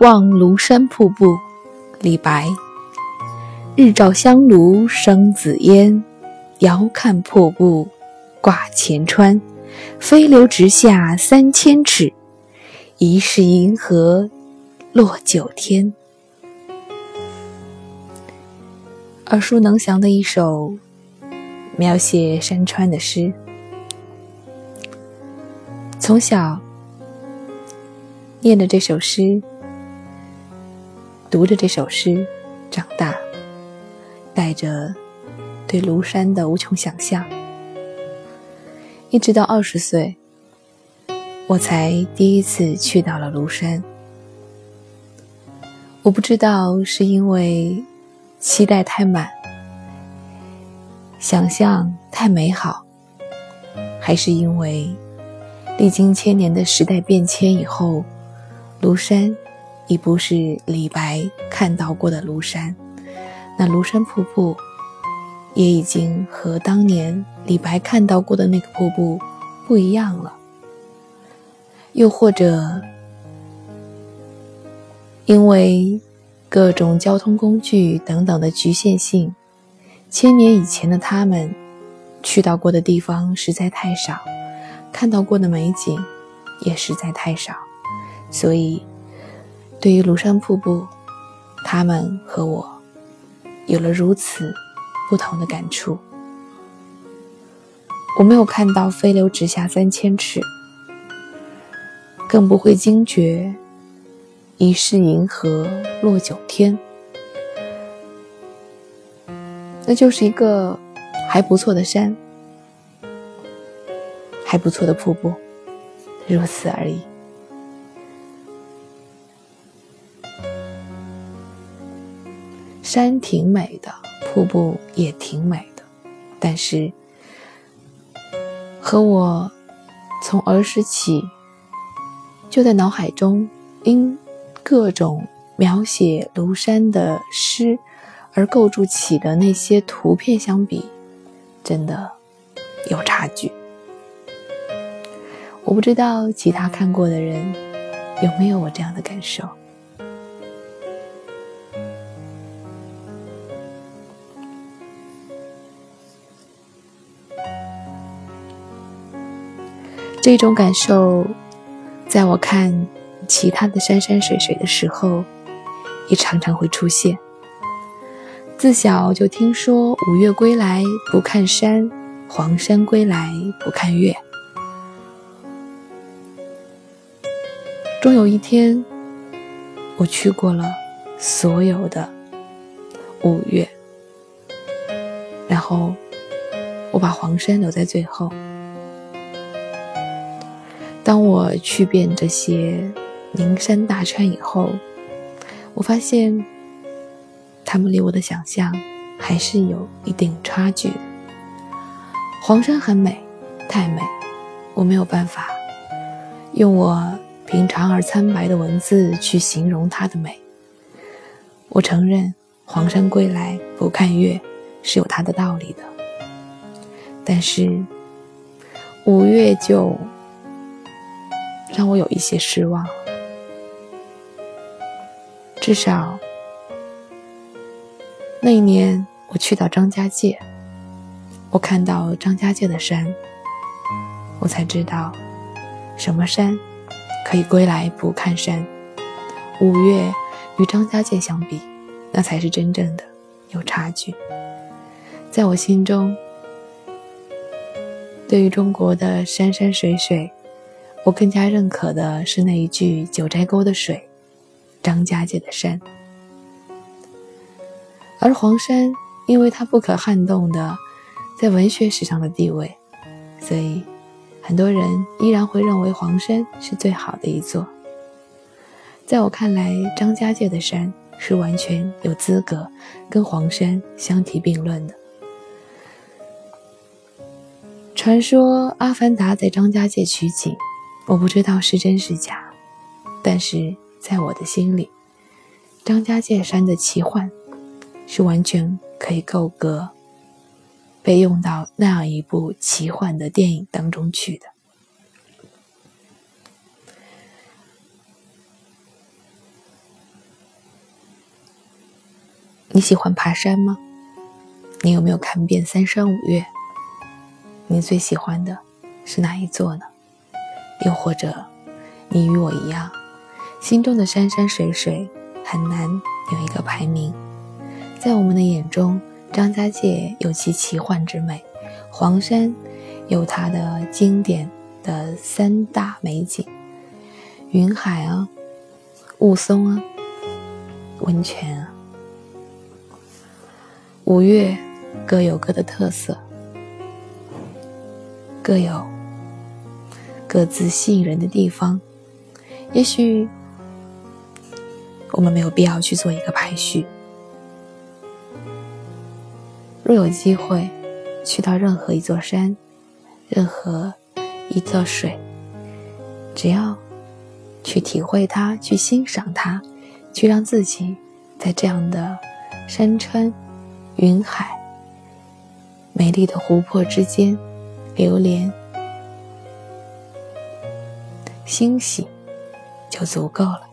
[0.00, 1.38] 望庐山瀑布，
[2.00, 2.48] 李白。
[3.76, 6.02] 日照香炉生紫烟，
[6.60, 7.86] 遥看瀑布
[8.40, 9.38] 挂前川。
[9.98, 12.10] 飞流直下三千尺，
[12.96, 14.30] 疑是银河
[14.94, 15.92] 落九天。
[19.26, 20.72] 耳熟能详的一首
[21.76, 23.30] 描写山川的诗，
[25.98, 26.58] 从小
[28.40, 29.42] 念着这首诗。
[31.30, 32.26] 读着这首诗
[32.72, 33.14] 长大，
[34.34, 34.92] 带着
[35.64, 37.24] 对庐山的无穷想象，
[39.10, 40.16] 一直到二十岁，
[41.46, 43.80] 我才第一次去到了庐山。
[46.02, 47.80] 我不知道是因为
[48.40, 49.28] 期待太满，
[51.20, 52.84] 想象太美好，
[54.00, 54.90] 还是因为
[55.78, 58.04] 历经千年的时代变迁以后，
[58.82, 59.32] 庐山。
[59.90, 62.76] 已不是李白看到过的庐山，
[63.58, 64.56] 那庐山瀑布
[65.52, 69.18] 也已经和当年李白看到过的那个瀑布
[69.66, 70.32] 不一样了。
[71.94, 72.80] 又或者，
[75.26, 76.00] 因为
[76.48, 79.34] 各种交通工具等等的局限性，
[80.08, 81.52] 千年以前的他们
[82.22, 84.20] 去到过的地方实在太少，
[84.92, 86.00] 看到过的美景
[86.64, 87.52] 也实在太少，
[88.30, 88.84] 所以。
[89.80, 90.86] 对于庐山瀑布，
[91.64, 92.82] 他们和我
[93.66, 94.54] 有了如此
[95.08, 95.98] 不同的感触。
[98.18, 100.40] 我没有看到飞流直下三千尺，
[102.28, 103.54] 更不会惊觉
[104.58, 105.66] 疑是银河
[106.02, 106.78] 落九天。
[109.86, 110.78] 那就是一个
[111.30, 112.14] 还不错的山，
[114.44, 115.32] 还不错的瀑布，
[116.28, 117.00] 如此而已。
[122.90, 123.94] 山挺美的，
[124.26, 125.84] 瀑布也挺美的，
[126.40, 126.90] 但是
[128.80, 129.48] 和我
[130.24, 131.22] 从儿时起
[132.50, 133.48] 就在脑海中
[133.84, 134.18] 因
[134.64, 135.24] 各种
[135.54, 137.78] 描写庐山的诗
[138.32, 140.84] 而构筑起的那些图片相比，
[141.62, 142.10] 真的
[142.90, 143.52] 有差距。
[145.62, 147.54] 我不知道其他看过的人
[148.20, 149.48] 有没有我这样的感受。
[160.22, 161.26] 这种感受，
[162.06, 162.86] 在我看
[163.26, 165.24] 其他的山山水水的时候，
[166.08, 167.18] 也常常会出现。
[168.58, 171.90] 自小就听说“五岳归来不看山，
[172.28, 173.32] 黄山归来
[173.64, 174.14] 不看岳”。
[178.02, 178.84] 终有一天，
[179.96, 180.66] 我去过了
[181.18, 182.06] 所有的
[183.22, 183.66] 五岳，
[185.48, 185.94] 然后
[186.90, 188.30] 我把黄山留在最后。
[191.10, 192.88] 当我去遍这些
[193.32, 194.70] 名山大川以后，
[195.74, 196.46] 我发现，
[197.64, 198.72] 他们离我的想象
[199.18, 200.92] 还是有一定差距。
[202.40, 203.20] 黄山很美，
[203.68, 204.00] 太美，
[204.72, 205.48] 我没有办法
[206.52, 210.38] 用我平常而苍白的文字去形容它的美。
[211.70, 212.32] 我承认，
[212.64, 214.40] 黄山归来不看岳
[214.84, 215.82] 是有它的道理的，
[217.24, 217.82] 但是
[219.06, 219.98] 五岳就。
[221.74, 222.86] 让我有一些失望。
[225.60, 226.18] 至少
[228.40, 230.38] 那一年，我去到张家界，
[231.50, 233.06] 我看到张家界的山，
[234.38, 235.12] 我才知道
[235.96, 236.58] 什么山
[237.26, 238.66] 可以归来不看山。
[239.60, 240.12] 五岳
[240.58, 241.60] 与张家界相比，
[242.10, 243.04] 那才是真正的
[243.50, 244.14] 有差距。
[245.30, 246.16] 在我心中，
[248.26, 250.32] 对于中国的山山水水。
[251.02, 254.06] 我更加认可的是那一句“九寨沟的水，
[254.82, 255.80] 张家界的山”，
[258.20, 258.92] 而黄山
[259.26, 260.76] 因为它不可撼动的
[261.40, 262.76] 在文学史上的地位，
[263.40, 263.82] 所以
[264.42, 264.82] 很多人
[265.20, 267.66] 依然会认为黄山是最好的一座。
[269.06, 272.68] 在我看来，张家界的山是完全有资格
[273.08, 274.94] 跟黄山相提并论的。
[277.94, 280.54] 传说《阿凡达》在张家界取景。
[281.10, 282.52] 我不知道是真是假，
[283.20, 284.88] 但是在我的心里，
[285.84, 287.28] 张家界山的奇幻
[288.06, 289.88] 是完全可以够格
[291.02, 294.46] 被用到那样一部奇幻的电影当中去的。
[302.68, 303.76] 你喜欢爬山吗？
[304.82, 306.46] 你有没有看遍三山五岳？
[307.66, 308.60] 你最喜欢的
[309.04, 309.86] 是哪一座呢？
[310.84, 311.34] 又或者，
[312.08, 312.90] 你与我一样，
[313.60, 315.08] 心中的山山水水
[315.44, 315.88] 很难
[316.32, 317.12] 有一个排名。
[317.98, 319.00] 在我们的眼中，
[319.32, 321.44] 张家界有其奇幻之美，
[321.90, 322.54] 黄山
[323.08, 324.50] 有它的经典
[324.82, 326.46] 的三大美景：
[327.50, 328.28] 云海啊、
[329.18, 329.82] 雾凇啊、
[331.00, 331.72] 温泉啊。
[334.04, 334.56] 五岳
[335.06, 336.16] 各有各的特色。
[338.42, 338.84] 各有
[340.32, 341.80] 各自吸引人的地方，
[342.72, 343.28] 也许
[345.10, 346.86] 我们没有必要去做一个排序。
[349.82, 350.70] 若有机会
[351.24, 352.56] 去到任何一座山，
[353.28, 353.92] 任何
[354.50, 355.18] 一座水，
[356.32, 356.78] 只要
[357.64, 359.60] 去体会它，去欣赏它，
[360.12, 360.94] 去让自己
[361.40, 362.16] 在这样的
[362.68, 363.34] 山川、
[363.96, 364.48] 云海、
[365.92, 367.36] 美丽的湖泊之间。
[367.96, 368.50] 流连，
[371.50, 372.06] 欣喜
[372.88, 373.69] 就足够了。